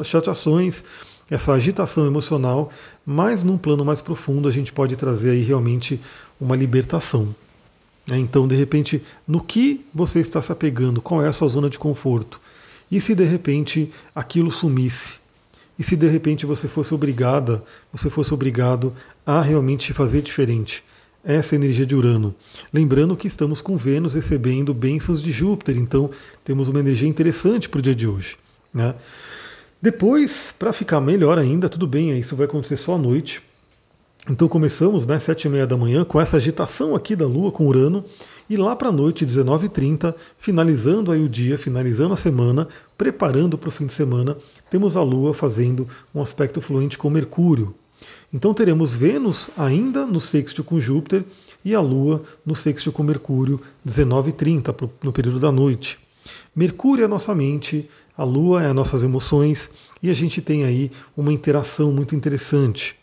chateações, 0.06 0.84
essa 1.32 1.54
agitação 1.54 2.06
emocional, 2.06 2.70
mas 3.06 3.44
num 3.44 3.58
plano 3.58 3.86
mais 3.86 4.02
profundo 4.02 4.48
a 4.50 4.52
gente 4.52 4.74
pode 4.74 4.98
trazer 4.98 5.30
aí 5.30 5.42
realmente 5.42 6.02
uma 6.42 6.58
libertação. 6.58 7.34
Né. 8.10 8.18
Então, 8.20 8.48
de 8.48 8.56
repente, 8.56 9.02
no 9.28 9.42
que 9.42 9.86
você 9.94 10.20
está 10.20 10.42
se 10.42 10.52
apegando, 10.52 11.02
qual 11.02 11.24
é 11.24 11.28
a 11.28 11.34
sua 11.34 11.48
zona 11.48 11.70
de 11.70 11.80
conforto? 11.80 12.40
E 12.92 13.00
se 13.02 13.16
de 13.16 13.24
repente 13.24 13.92
aquilo 14.14 14.52
sumisse? 14.52 15.16
E 15.78 15.84
se 15.84 15.96
de 15.96 16.08
repente 16.08 16.46
você 16.46 16.68
fosse 16.68 16.94
obrigada, 16.94 17.64
você 17.92 18.10
fosse 18.10 18.34
obrigado 18.34 18.94
a 19.26 19.42
realmente 19.42 19.94
fazer 19.94 20.22
diferente? 20.22 20.84
Essa 21.24 21.56
energia 21.56 21.86
de 21.86 21.96
Urano. 21.96 22.36
Lembrando 22.72 23.16
que 23.16 23.28
estamos 23.28 23.62
com 23.62 23.78
Vênus 23.78 24.14
recebendo 24.14 24.74
bênçãos 24.74 25.24
de 25.24 25.32
Júpiter, 25.32 25.78
então 25.78 26.12
temos 26.44 26.68
uma 26.68 26.80
energia 26.80 27.08
interessante 27.08 27.70
para 27.70 27.80
o 27.80 27.82
dia 27.82 27.96
de 27.96 28.06
hoje. 28.06 28.36
Né? 28.74 28.94
Depois, 29.82 30.54
para 30.58 30.74
ficar 30.74 31.00
melhor 31.00 31.40
ainda, 31.40 31.70
tudo 31.70 31.88
bem, 31.88 32.18
isso 32.20 32.36
vai 32.36 32.46
acontecer 32.46 32.78
só 32.78 32.96
à 32.96 32.98
noite. 32.98 33.42
Então 34.30 34.48
começamos, 34.48 35.06
né, 35.06 35.20
sete 35.20 35.46
e 35.46 35.50
meia 35.50 35.68
da 35.68 35.76
manhã, 35.76 36.06
com 36.06 36.20
essa 36.20 36.38
agitação 36.38 36.96
aqui 36.96 37.14
da 37.14 37.28
Lua 37.28 37.52
com 37.52 37.68
Urano, 37.68 38.06
e 38.50 38.56
lá 38.56 38.74
para 38.74 38.88
a 38.88 38.92
noite, 38.92 39.26
19h30, 39.26 40.16
finalizando 40.38 41.12
aí 41.12 41.22
o 41.22 41.28
dia, 41.28 41.58
finalizando 41.58 42.14
a 42.14 42.18
semana, 42.18 42.66
preparando 42.98 43.58
para 43.58 43.68
o 43.68 43.72
fim 43.72 43.86
de 43.86 43.94
semana, 43.94 44.38
temos 44.70 44.96
a 44.96 45.04
Lua 45.04 45.34
fazendo 45.34 45.86
um 46.16 46.22
aspecto 46.22 46.62
fluente 46.62 46.98
com 46.98 47.10
Mercúrio. 47.10 47.76
Então 48.34 48.54
teremos 48.54 48.94
Vênus 48.94 49.50
ainda 49.58 50.06
no 50.06 50.22
sexto 50.22 50.64
com 50.64 50.80
Júpiter 50.80 51.26
e 51.64 51.76
a 51.76 51.82
Lua 51.82 52.24
no 52.46 52.56
sexto 52.56 52.94
com 52.94 53.04
Mercúrio, 53.04 53.60
19h30, 53.86 54.90
no 55.04 55.12
período 55.12 55.40
da 55.40 55.52
noite. 55.52 56.00
Mercúrio 56.56 57.02
é 57.02 57.06
a 57.06 57.10
nossa 57.10 57.36
mente, 57.36 57.90
a 58.18 58.24
Lua 58.24 58.64
é 58.64 58.68
as 58.68 58.76
nossas 58.76 59.04
emoções 59.04 59.70
e 60.02 60.10
a 60.10 60.14
gente 60.14 60.42
tem 60.42 60.64
aí 60.64 60.90
uma 61.18 61.34
interação 61.34 61.92
muito 61.92 62.16
interessante, 62.16 62.96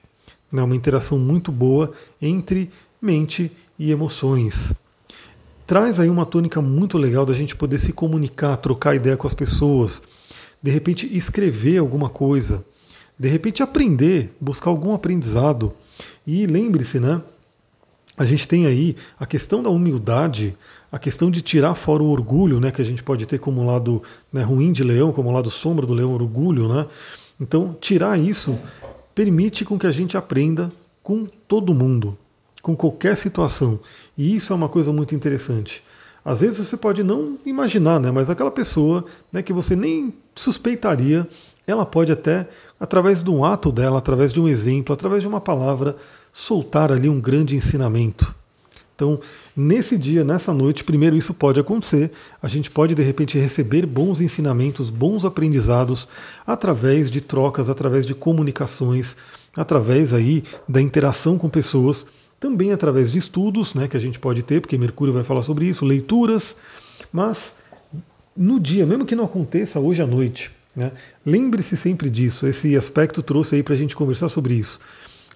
né? 0.53 0.63
uma 0.63 0.77
interação 0.77 1.19
muito 1.19 1.51
boa 1.51 1.93
entre 2.21 2.71
mente 3.01 3.51
e 3.79 3.91
emoções 3.91 4.75
traz 5.71 6.01
aí 6.01 6.11
uma 6.11 6.27
tônica 6.27 6.61
muito 6.61 6.99
legal 6.99 7.25
da 7.25 7.33
gente 7.33 7.55
poder 7.55 7.79
se 7.79 7.93
comunicar, 7.93 8.57
trocar 8.57 8.97
ideia 8.97 9.17
com 9.17 9.29
as 9.29 9.35
pessoas, 9.35 10.03
de 10.61 10.69
repente 10.69 11.09
escrever 11.17 11.79
alguma 11.79 12.09
coisa, 12.09 12.65
de 13.17 13.29
repente 13.29 13.63
aprender, 13.63 14.35
buscar 14.41 14.71
algum 14.71 14.93
aprendizado. 14.93 15.73
E 16.27 16.45
lembre-se, 16.45 16.99
né? 16.99 17.23
A 18.19 18.25
gente 18.25 18.49
tem 18.49 18.67
aí 18.67 18.97
a 19.17 19.25
questão 19.25 19.63
da 19.63 19.71
humildade, 19.71 20.57
a 20.91 20.99
questão 20.99 21.31
de 21.31 21.41
tirar 21.41 21.77
fora 21.77 22.03
o 22.03 22.11
orgulho, 22.11 22.59
né, 22.59 22.73
que 22.73 22.83
a 22.83 22.85
gente 22.85 23.05
pode 23.05 23.25
ter 23.25 23.39
como 23.39 23.65
lado 23.65 24.03
né, 24.33 24.43
ruim 24.43 24.73
de 24.73 24.83
leão, 24.83 25.13
como 25.13 25.31
lado 25.31 25.53
sombra 25.53 25.87
do 25.87 25.95
leão, 25.95 26.13
orgulho, 26.13 26.67
né? 26.67 26.85
Então, 27.41 27.77
tirar 27.81 28.19
isso 28.19 28.59
permite 29.21 29.67
com 29.67 29.79
que 29.79 29.87
a 29.87 29.91
gente 29.91 30.17
aprenda 30.17 30.73
com 31.03 31.27
todo 31.47 31.75
mundo, 31.75 32.17
com 32.63 32.75
qualquer 32.75 33.15
situação. 33.19 33.79
E 34.17 34.35
isso 34.35 34.51
é 34.51 34.57
uma 34.57 34.67
coisa 34.67 34.95
muito 34.95 35.15
interessante. 35.15 35.83
Às 36.25 36.41
vezes 36.41 36.67
você 36.67 36.75
pode 36.75 37.03
não 37.03 37.37
imaginar, 37.45 38.01
né, 38.01 38.11
mas 38.11 38.31
aquela 38.31 38.51
pessoa 38.51 39.05
né, 39.31 39.43
que 39.43 39.53
você 39.53 39.77
nem 39.77 40.15
suspeitaria, 40.35 41.29
ela 41.67 41.85
pode 41.85 42.11
até, 42.11 42.49
através 42.81 43.23
de 43.23 43.29
um 43.29 43.45
ato 43.45 43.71
dela, 43.71 43.99
através 43.99 44.33
de 44.33 44.41
um 44.41 44.49
exemplo, 44.49 44.95
através 44.95 45.21
de 45.21 45.29
uma 45.29 45.41
palavra, 45.41 45.97
soltar 46.33 46.91
ali 46.91 47.07
um 47.07 47.21
grande 47.21 47.55
ensinamento. 47.55 48.35
Então, 49.01 49.19
nesse 49.57 49.97
dia, 49.97 50.23
nessa 50.23 50.53
noite, 50.53 50.85
primeiro 50.85 51.17
isso 51.17 51.33
pode 51.33 51.59
acontecer. 51.59 52.11
A 52.43 52.47
gente 52.47 52.71
pode 52.71 52.95
de 52.95 53.03
repente 53.03 53.39
receber 53.39 53.87
bons 53.87 54.21
ensinamentos, 54.21 54.91
bons 54.91 55.25
aprendizados 55.25 56.07
através 56.47 57.11
de 57.11 57.23
trocas, 57.23 57.71
através 57.71 58.05
de 58.05 58.15
comunicações, 58.15 59.17
através 59.57 60.13
aí 60.13 60.45
da 60.69 60.83
interação 60.83 61.39
com 61.39 61.49
pessoas 61.49 62.07
também 62.39 62.73
através 62.73 63.11
de 63.11 63.19
estudos 63.19 63.73
né, 63.73 63.89
que 63.89 63.97
a 63.97 64.01
gente 64.01 64.19
pode 64.19 64.43
ter, 64.43 64.61
porque 64.61 64.77
Mercúrio 64.77 65.15
vai 65.15 65.25
falar 65.25 65.43
sobre 65.43 65.67
isso, 65.67 65.85
leituras, 65.85 66.57
mas 67.11 67.55
no 68.37 68.61
dia, 68.61 68.85
mesmo 68.85 69.07
que 69.07 69.17
não 69.17 69.25
aconteça 69.25 69.81
hoje 69.81 70.03
à 70.03 70.07
noite, 70.07 70.51
né, 70.77 70.93
lembre-se 71.25 71.77
sempre 71.77 72.09
disso. 72.09 72.47
Esse 72.47 72.77
aspecto 72.77 73.23
trouxe 73.23 73.57
aí 73.57 73.63
para 73.63 73.75
a 73.75 73.77
gente 73.77 73.97
conversar 73.97 74.29
sobre 74.29 74.55
isso. 74.55 74.79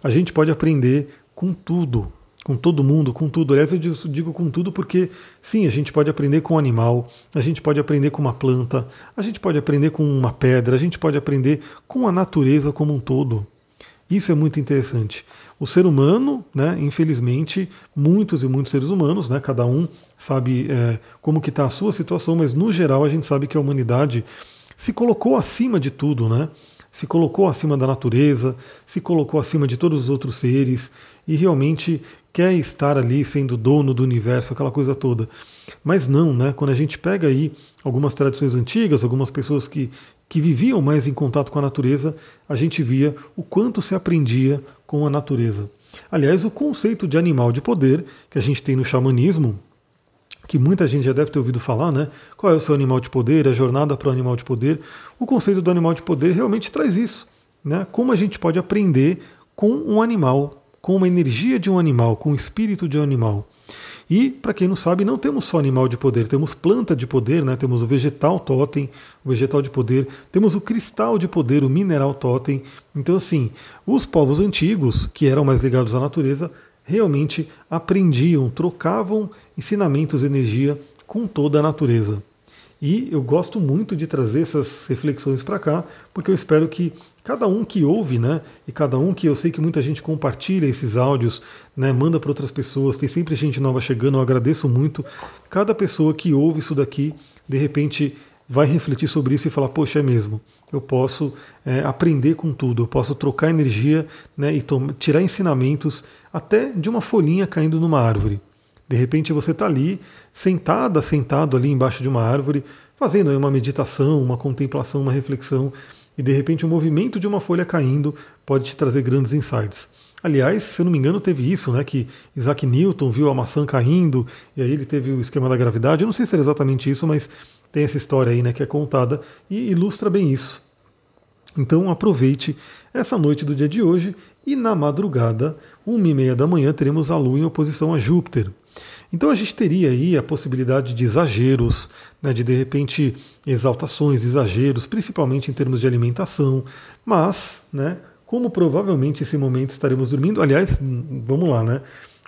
A 0.03 0.11
gente 0.11 0.33
pode 0.33 0.51
aprender 0.51 1.15
com 1.35 1.53
tudo, 1.53 2.11
com 2.45 2.55
todo 2.55 2.85
mundo, 2.85 3.11
com 3.11 3.27
tudo. 3.27 3.55
Aliás, 3.55 3.73
eu 3.73 3.79
digo 3.79 4.33
com 4.33 4.51
tudo 4.51 4.71
porque, 4.71 5.11
sim, 5.41 5.67
a 5.67 5.71
gente 5.71 5.91
pode 5.91 6.11
aprender 6.11 6.43
com 6.43 6.55
um 6.55 6.59
animal, 6.59 7.09
a 7.35 7.41
gente 7.41 7.63
pode 7.63 7.81
aprender 7.81 8.11
com 8.11 8.21
uma 8.21 8.35
planta, 8.35 8.87
a 9.17 9.23
gente 9.23 9.41
pode 9.41 9.57
aprender 9.57 9.91
com 9.91 10.05
uma 10.05 10.31
pedra, 10.31 10.77
a 10.77 10.79
gente 10.79 10.99
pode 10.99 11.17
aprender 11.17 11.63
com 11.89 12.07
a 12.07 12.13
natureza 12.13 12.71
como 12.71 12.95
um 12.95 13.01
todo. 13.01 13.47
Isso 14.11 14.31
é 14.31 14.35
muito 14.35 14.61
interessante. 14.61 15.25
O 15.59 15.67
ser 15.67 15.87
humano, 15.87 16.45
né, 16.55 16.77
infelizmente, 16.79 17.67
muitos 17.97 18.43
e 18.43 18.47
muitos 18.47 18.71
seres 18.71 18.91
humanos, 18.91 19.31
né, 19.31 19.41
cada 19.41 19.65
um 19.65 19.89
sabe 20.19 20.67
é, 20.71 20.99
como 21.23 21.41
que 21.41 21.49
está 21.49 21.65
a 21.65 21.71
sua 21.71 21.93
situação, 21.93 22.37
mas 22.37 22.53
no 22.53 22.71
geral 22.71 23.03
a 23.03 23.09
gente 23.09 23.25
sabe 23.25 23.47
que 23.47 23.57
a 23.57 23.61
humanidade 23.61 24.23
se 24.77 24.93
colocou 24.93 25.35
acima 25.35 25.81
de 25.81 25.91
tudo, 25.91 26.29
né? 26.29 26.51
se 26.95 27.09
colocou 27.09 27.49
acima 27.49 27.77
da 27.77 27.89
natureza, 27.89 28.55
se 28.87 29.01
colocou 29.01 29.41
acima 29.41 29.67
de 29.67 29.77
todos 29.77 30.05
os 30.05 30.11
outros 30.11 30.37
seres 30.37 30.93
e 31.27 31.35
realmente 31.35 32.01
quer 32.35 32.53
estar 32.53 32.99
ali 32.99 33.25
sendo 33.25 33.57
dono 33.57 33.95
do 33.95 34.03
universo, 34.03 34.53
aquela 34.53 34.73
coisa 34.73 34.93
toda. 34.93 35.29
Mas 35.85 36.09
não, 36.09 36.35
né? 36.35 36.53
Quando 36.53 36.71
a 36.71 36.75
gente 36.75 36.99
pega 36.99 37.29
aí 37.29 37.53
algumas 37.85 38.13
tradições 38.13 38.57
antigas, 38.57 39.05
algumas 39.05 39.31
pessoas 39.31 39.69
que, 39.69 39.89
que 40.29 40.41
viviam 40.41 40.83
mais 40.83 41.07
em 41.07 41.15
contato 41.15 41.53
com 41.53 41.61
a 41.61 41.63
natureza, 41.63 42.15
a 42.49 42.57
gente 42.57 42.83
via 42.83 43.15
o 43.37 43.43
quanto 43.45 43.81
se 43.81 43.95
aprendia 43.95 44.61
com 44.85 45.07
a 45.07 45.11
natureza. 45.11 45.71
Aliás, 46.11 46.45
o 46.45 46.51
conceito 46.51 47.07
de 47.07 47.17
animal 47.17 47.53
de 47.53 47.61
poder 47.61 48.05
que 48.29 48.37
a 48.37 48.43
gente 48.43 48.61
tem 48.61 48.75
no 48.75 48.85
xamanismo, 48.85 49.57
que 50.49 50.59
muita 50.59 50.89
gente 50.89 51.05
já 51.05 51.13
deve 51.13 51.31
ter 51.31 51.39
ouvido 51.39 51.61
falar, 51.61 51.93
né? 51.93 52.09
Qual 52.37 52.53
é 52.53 52.57
o 52.57 52.61
seu 52.61 52.75
animal 52.75 52.99
de 52.99 53.11
poder, 53.11 53.47
a 53.47 53.53
jornada 53.53 53.97
para 53.97 54.09
o 54.09 54.13
animal 54.13 54.35
de 54.35 54.43
poder. 54.43 54.81
O 55.21 55.25
conceito 55.25 55.63
do 55.63 55.71
animal 55.71 55.95
de 55.95 56.03
poder 56.03 56.33
realmente 56.33 56.69
traz 56.73 56.97
isso, 56.97 57.29
né? 57.65 57.87
Como 57.93 58.11
a 58.11 58.17
gente 58.17 58.41
pode 58.41 58.59
aprender 58.59 59.21
com 59.55 59.71
um 59.71 60.03
animal, 60.03 60.64
com 60.85 60.95
uma 60.97 61.09
energia 61.09 61.59
de 61.59 61.71
um 61.71 61.79
animal, 61.79 62.15
com 62.15 62.33
o 62.33 62.35
espírito 62.35 62.87
de 62.87 62.99
um 62.99 63.03
animal. 63.03 63.49
E, 64.11 64.29
para 64.29 64.53
quem 64.53 64.69
não 64.69 64.77
sabe, 64.77 65.03
não 65.03 65.17
temos 65.17 65.47
só 65.47 65.59
animal 65.59 65.89
de 65.89 65.97
poder, 65.97 66.29
temos 66.29 66.53
planta 66.53 66.95
de 66.95 67.07
poder, 67.07 67.43
né? 67.43 67.57
temos 67.57 67.81
o 67.81 67.87
vegetal 67.87 68.39
totem, 68.39 68.91
o 69.25 69.31
vegetal 69.31 69.63
de 69.63 69.71
poder, 69.71 70.07
temos 70.31 70.55
o 70.55 70.61
cristal 70.61 71.17
de 71.17 71.27
poder, 71.27 71.65
o 71.65 71.71
mineral 71.71 72.13
totem. 72.13 72.63
Então, 72.95 73.17
assim, 73.17 73.51
os 73.87 74.05
povos 74.05 74.41
antigos, 74.41 75.07
que 75.07 75.27
eram 75.27 75.43
mais 75.43 75.63
ligados 75.63 75.95
à 75.95 76.01
natureza, 76.01 76.51
realmente 76.85 77.49
aprendiam, 77.71 78.51
trocavam 78.51 79.31
ensinamentos 79.57 80.21
de 80.21 80.27
energia 80.27 80.79
com 81.07 81.27
toda 81.27 81.61
a 81.61 81.63
natureza. 81.63 82.23
E 82.83 83.09
eu 83.11 83.23
gosto 83.23 83.59
muito 83.59 83.97
de 83.97 84.07
trazer 84.07 84.43
essas 84.43 84.87
reflexões 84.87 85.43
para 85.43 85.59
cá, 85.59 85.83
porque 86.13 86.31
eu 86.31 86.35
espero 86.35 86.69
que 86.69 86.93
cada 87.25 87.49
um 87.49 87.65
que 87.65 87.83
ouve, 87.83 88.19
né, 88.19 88.43
e 88.69 88.71
cada 88.71 88.99
um 88.99 89.15
que 89.15 89.27
eu 89.27 89.35
sei 89.35 89.51
que 89.51 89.61
muita 89.61 89.81
gente 89.81 90.03
compartilha 90.03 90.67
esses 90.67 90.95
áudios, 90.95 91.41
né, 91.75 91.91
manda 91.91 92.21
para 92.21 92.31
outras 92.31 92.51
pessoas, 92.51 92.99
tem 92.99 93.09
sempre 93.09 93.35
gente 93.35 93.59
nova 93.59 93.81
chegando, 93.81 94.19
eu 94.19 94.21
agradeço 94.23 94.69
muito. 94.69 95.03
Cada 95.49 95.75
pessoa 95.75 96.13
que 96.13 96.35
ouve 96.35 96.59
isso 96.59 96.75
daqui, 96.75 97.15
de 97.49 97.57
repente 97.57 98.15
vai 98.47 98.67
refletir 98.67 99.09
sobre 99.09 99.35
isso 99.35 99.49
e 99.49 99.51
falar, 99.51 99.71
poxa, 99.71 100.01
é 100.01 100.03
mesmo, 100.03 100.39
eu 100.71 100.83
posso 100.83 101.33
é, 101.65 101.81
aprender 101.81 102.35
com 102.35 102.53
tudo, 102.53 102.83
eu 102.83 102.87
posso 102.87 103.15
trocar 103.15 103.49
energia 103.49 104.07
né, 104.37 104.55
e 104.55 104.63
tirar 104.99 105.23
ensinamentos 105.23 106.05
até 106.31 106.73
de 106.73 106.91
uma 106.91 107.01
folhinha 107.01 107.47
caindo 107.47 107.81
numa 107.81 108.01
árvore. 108.01 108.39
De 108.87 108.97
repente 108.97 109.33
você 109.33 109.53
está 109.53 109.65
ali, 109.65 109.99
sentada, 110.31 111.01
sentado 111.01 111.57
ali 111.57 111.71
embaixo 111.71 112.03
de 112.03 112.09
uma 112.09 112.23
árvore, 112.23 112.63
fazendo 112.99 113.35
uma 113.37 113.51
meditação, 113.51 114.23
uma 114.23 114.37
contemplação, 114.37 115.01
uma 115.01 115.13
reflexão, 115.13 115.73
e 116.17 116.23
de 116.23 116.33
repente 116.33 116.65
o 116.65 116.69
movimento 116.69 117.19
de 117.19 117.27
uma 117.27 117.41
folha 117.41 117.65
caindo 117.65 118.15
pode 118.47 118.65
te 118.65 118.77
trazer 118.77 119.03
grandes 119.03 119.33
insights. 119.33 119.89
Aliás, 120.23 120.63
se 120.63 120.81
eu 120.81 120.85
não 120.85 120.93
me 120.93 120.99
engano, 120.99 121.21
teve 121.21 121.51
isso, 121.53 121.71
né? 121.71 121.85
Que 121.85 122.07
Isaac 122.35 122.67
Newton 122.67 123.11
viu 123.11 123.29
a 123.29 123.35
maçã 123.35 123.67
caindo, 123.67 124.27
e 124.57 124.63
aí 124.63 124.71
ele 124.71 124.87
teve 124.87 125.11
o 125.11 125.21
esquema 125.21 125.51
da 125.51 125.57
gravidade. 125.57 126.03
Eu 126.03 126.07
não 126.07 126.13
sei 126.13 126.25
se 126.25 126.35
era 126.35 126.41
exatamente 126.43 126.89
isso, 126.89 127.07
mas 127.07 127.29
tem 127.71 127.85
essa 127.85 127.97
história 127.97 128.33
aí, 128.33 128.43
né, 128.43 128.53
que 128.53 128.63
é 128.63 128.67
contada 128.67 129.21
e 129.51 129.71
ilustra 129.71 130.09
bem 130.09 130.33
isso. 130.33 130.63
Então 131.59 131.91
aproveite 131.91 132.57
essa 132.93 133.19
noite 133.19 133.45
do 133.45 133.55
dia 133.55 133.69
de 133.69 133.83
hoje 133.83 134.15
e 134.47 134.57
na 134.57 134.75
madrugada, 134.75 135.57
uma 135.85 136.07
e 136.07 136.15
meia 136.15 136.37
da 136.37 136.47
manhã, 136.47 136.73
teremos 136.73 137.11
a 137.11 137.17
Lua 137.17 137.39
em 137.39 137.45
oposição 137.45 137.93
a 137.93 137.99
Júpiter. 137.99 138.51
Então 139.13 139.31
a 139.31 139.35
gente 139.35 139.55
teria 139.55 139.91
aí 139.91 140.17
a 140.17 140.23
possibilidade 140.23 140.95
de 140.95 141.05
exageros, 141.05 141.89
né, 142.23 142.33
de 142.33 142.43
de 142.43 142.55
repente 142.55 143.15
exaltações, 143.47 144.25
exageros, 144.25 144.87
principalmente 144.87 145.51
em 145.51 145.55
termos 145.55 145.81
de 145.81 145.87
alimentação, 145.87 146.65
mas, 147.05 147.63
né, 147.73 147.97
como 148.27 148.51
provavelmente 148.51 149.23
esse 149.23 149.37
momento 149.37 149.71
estaremos 149.71 150.09
dormindo, 150.09 150.43
aliás, 150.43 150.81
vamos 151.27 151.49
lá, 151.49 151.63
né? 151.63 151.81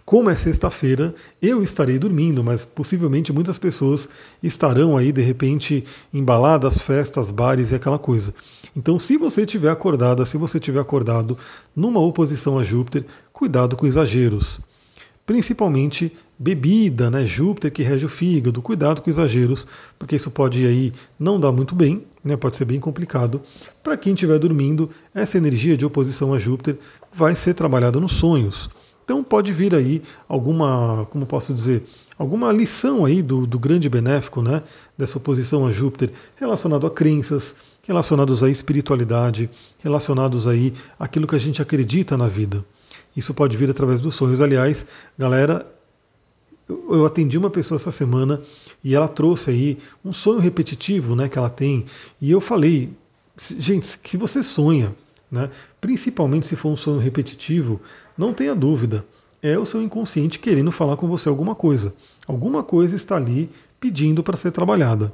Como 0.04 0.30
é 0.30 0.36
sexta-feira, 0.36 1.12
eu 1.42 1.64
estarei 1.64 1.98
dormindo, 1.98 2.44
mas 2.44 2.64
possivelmente 2.64 3.32
muitas 3.32 3.58
pessoas 3.58 4.08
estarão 4.40 4.96
aí 4.96 5.10
de 5.10 5.20
repente 5.20 5.84
embaladas, 6.14 6.80
festas, 6.80 7.32
bares 7.32 7.72
e 7.72 7.74
aquela 7.74 7.98
coisa. 7.98 8.32
Então, 8.76 9.00
se 9.00 9.16
você 9.16 9.44
tiver 9.44 9.68
acordada, 9.68 10.24
se 10.24 10.36
você 10.36 10.60
tiver 10.60 10.78
acordado 10.78 11.36
numa 11.74 11.98
oposição 11.98 12.56
a 12.56 12.62
Júpiter, 12.62 13.04
cuidado 13.32 13.74
com 13.74 13.84
exageros 13.84 14.60
principalmente 15.26 16.12
bebida, 16.38 17.10
né? 17.10 17.26
Júpiter 17.26 17.72
que 17.72 17.82
rege 17.82 18.06
o 18.06 18.08
fígado, 18.08 18.62
cuidado 18.62 19.02
com 19.02 19.10
exageros, 19.10 19.66
porque 19.98 20.16
isso 20.16 20.30
pode 20.30 20.64
aí 20.64 20.92
não 21.18 21.40
dar 21.40 21.50
muito 21.50 21.74
bem, 21.74 22.04
né? 22.24 22.36
Pode 22.36 22.56
ser 22.56 22.64
bem 22.64 22.78
complicado. 22.78 23.40
Para 23.82 23.96
quem 23.96 24.14
estiver 24.14 24.38
dormindo, 24.38 24.88
essa 25.14 25.36
energia 25.36 25.76
de 25.76 25.84
oposição 25.84 26.32
a 26.32 26.38
Júpiter 26.38 26.78
vai 27.12 27.34
ser 27.34 27.54
trabalhada 27.54 27.98
nos 27.98 28.12
sonhos. 28.12 28.70
Então 29.04 29.22
pode 29.22 29.52
vir 29.52 29.74
aí 29.74 30.02
alguma, 30.28 31.06
como 31.10 31.26
posso 31.26 31.54
dizer, 31.54 31.84
alguma 32.18 32.52
lição 32.52 33.04
aí 33.04 33.22
do, 33.22 33.46
do 33.46 33.58
grande 33.58 33.88
benéfico, 33.88 34.42
né? 34.42 34.62
Dessa 34.96 35.18
oposição 35.18 35.66
a 35.66 35.70
Júpiter 35.70 36.10
relacionado 36.36 36.86
a 36.86 36.90
crenças, 36.90 37.54
relacionados 37.84 38.42
à 38.42 38.50
espiritualidade, 38.50 39.48
relacionados 39.82 40.46
aí 40.46 40.74
àquilo 40.98 41.26
que 41.26 41.36
a 41.36 41.40
gente 41.40 41.62
acredita 41.62 42.16
na 42.16 42.28
vida. 42.28 42.64
Isso 43.16 43.32
pode 43.32 43.56
vir 43.56 43.70
através 43.70 44.00
dos 44.00 44.14
sonhos. 44.14 44.40
Aliás, 44.40 44.86
galera, 45.18 45.66
eu 46.68 47.06
atendi 47.06 47.38
uma 47.38 47.50
pessoa 47.50 47.76
essa 47.76 47.90
semana 47.90 48.40
e 48.84 48.94
ela 48.94 49.08
trouxe 49.08 49.50
aí 49.50 49.78
um 50.04 50.12
sonho 50.12 50.40
repetitivo 50.40 51.14
né, 51.14 51.28
que 51.28 51.38
ela 51.38 51.50
tem. 51.50 51.84
E 52.20 52.30
eu 52.30 52.40
falei, 52.40 52.90
gente, 53.58 53.86
se 54.04 54.16
você 54.16 54.42
sonha, 54.42 54.94
né, 55.30 55.48
principalmente 55.80 56.46
se 56.46 56.56
for 56.56 56.70
um 56.70 56.76
sonho 56.76 56.98
repetitivo, 56.98 57.80
não 58.18 58.34
tenha 58.34 58.54
dúvida, 58.54 59.04
é 59.42 59.58
o 59.58 59.66
seu 59.66 59.80
inconsciente 59.82 60.38
querendo 60.38 60.72
falar 60.72 60.96
com 60.96 61.06
você 61.06 61.28
alguma 61.28 61.54
coisa. 61.54 61.94
Alguma 62.26 62.62
coisa 62.62 62.96
está 62.96 63.16
ali 63.16 63.48
pedindo 63.78 64.22
para 64.22 64.36
ser 64.36 64.50
trabalhada. 64.50 65.12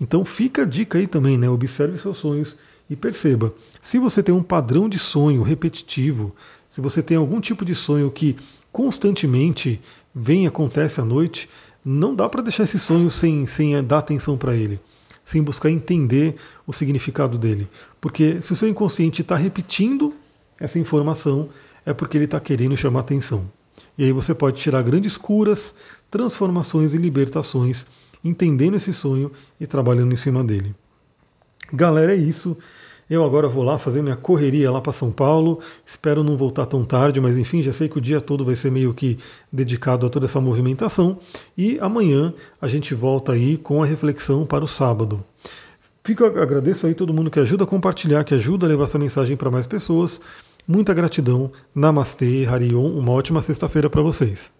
Então 0.00 0.24
fica 0.24 0.62
a 0.62 0.64
dica 0.64 0.98
aí 0.98 1.06
também, 1.06 1.36
né? 1.36 1.48
Observe 1.48 1.98
seus 1.98 2.18
sonhos 2.18 2.56
e 2.88 2.94
perceba. 2.94 3.52
Se 3.82 3.98
você 3.98 4.22
tem 4.22 4.34
um 4.34 4.42
padrão 4.42 4.88
de 4.88 4.98
sonho 4.98 5.42
repetitivo, 5.42 6.34
se 6.74 6.80
você 6.80 7.00
tem 7.00 7.16
algum 7.16 7.40
tipo 7.40 7.64
de 7.64 7.72
sonho 7.72 8.10
que 8.10 8.34
constantemente 8.72 9.80
vem 10.12 10.42
e 10.42 10.46
acontece 10.48 11.00
à 11.00 11.04
noite, 11.04 11.48
não 11.84 12.16
dá 12.16 12.28
para 12.28 12.42
deixar 12.42 12.64
esse 12.64 12.80
sonho 12.80 13.08
sem, 13.12 13.46
sem 13.46 13.80
dar 13.84 13.98
atenção 13.98 14.36
para 14.36 14.56
ele, 14.56 14.80
sem 15.24 15.40
buscar 15.40 15.70
entender 15.70 16.34
o 16.66 16.72
significado 16.72 17.38
dele. 17.38 17.68
Porque 18.00 18.42
se 18.42 18.52
o 18.52 18.56
seu 18.56 18.68
inconsciente 18.68 19.22
está 19.22 19.36
repetindo 19.36 20.12
essa 20.58 20.76
informação, 20.76 21.48
é 21.86 21.94
porque 21.94 22.18
ele 22.18 22.24
está 22.24 22.40
querendo 22.40 22.76
chamar 22.76 23.00
atenção. 23.00 23.48
E 23.96 24.02
aí 24.02 24.10
você 24.10 24.34
pode 24.34 24.60
tirar 24.60 24.82
grandes 24.82 25.16
curas, 25.16 25.76
transformações 26.10 26.92
e 26.92 26.96
libertações, 26.96 27.86
entendendo 28.24 28.74
esse 28.74 28.92
sonho 28.92 29.30
e 29.60 29.66
trabalhando 29.68 30.12
em 30.12 30.16
cima 30.16 30.42
dele. 30.42 30.74
Galera, 31.72 32.12
é 32.12 32.18
isso. 32.18 32.58
Eu 33.08 33.22
agora 33.22 33.46
vou 33.48 33.62
lá 33.62 33.78
fazer 33.78 34.02
minha 34.02 34.16
correria 34.16 34.70
lá 34.70 34.80
para 34.80 34.92
São 34.92 35.12
Paulo. 35.12 35.60
Espero 35.84 36.24
não 36.24 36.36
voltar 36.36 36.66
tão 36.66 36.84
tarde, 36.84 37.20
mas 37.20 37.36
enfim, 37.36 37.62
já 37.62 37.72
sei 37.72 37.88
que 37.88 37.98
o 37.98 38.00
dia 38.00 38.20
todo 38.20 38.44
vai 38.44 38.56
ser 38.56 38.70
meio 38.70 38.94
que 38.94 39.18
dedicado 39.52 40.06
a 40.06 40.10
toda 40.10 40.26
essa 40.26 40.40
movimentação. 40.40 41.18
E 41.56 41.78
amanhã 41.80 42.32
a 42.60 42.66
gente 42.66 42.94
volta 42.94 43.32
aí 43.32 43.56
com 43.58 43.82
a 43.82 43.86
reflexão 43.86 44.46
para 44.46 44.64
o 44.64 44.68
sábado. 44.68 45.22
Fico 46.02 46.24
agradeço 46.24 46.86
aí 46.86 46.94
todo 46.94 47.14
mundo 47.14 47.30
que 47.30 47.40
ajuda 47.40 47.64
a 47.64 47.66
compartilhar, 47.66 48.24
que 48.24 48.34
ajuda 48.34 48.66
a 48.66 48.68
levar 48.68 48.84
essa 48.84 48.98
mensagem 48.98 49.36
para 49.36 49.50
mais 49.50 49.66
pessoas. 49.66 50.20
Muita 50.66 50.94
gratidão. 50.94 51.50
Namastê, 51.74 52.46
Harion. 52.46 52.90
Uma 52.90 53.12
ótima 53.12 53.42
sexta-feira 53.42 53.90
para 53.90 54.02
vocês. 54.02 54.50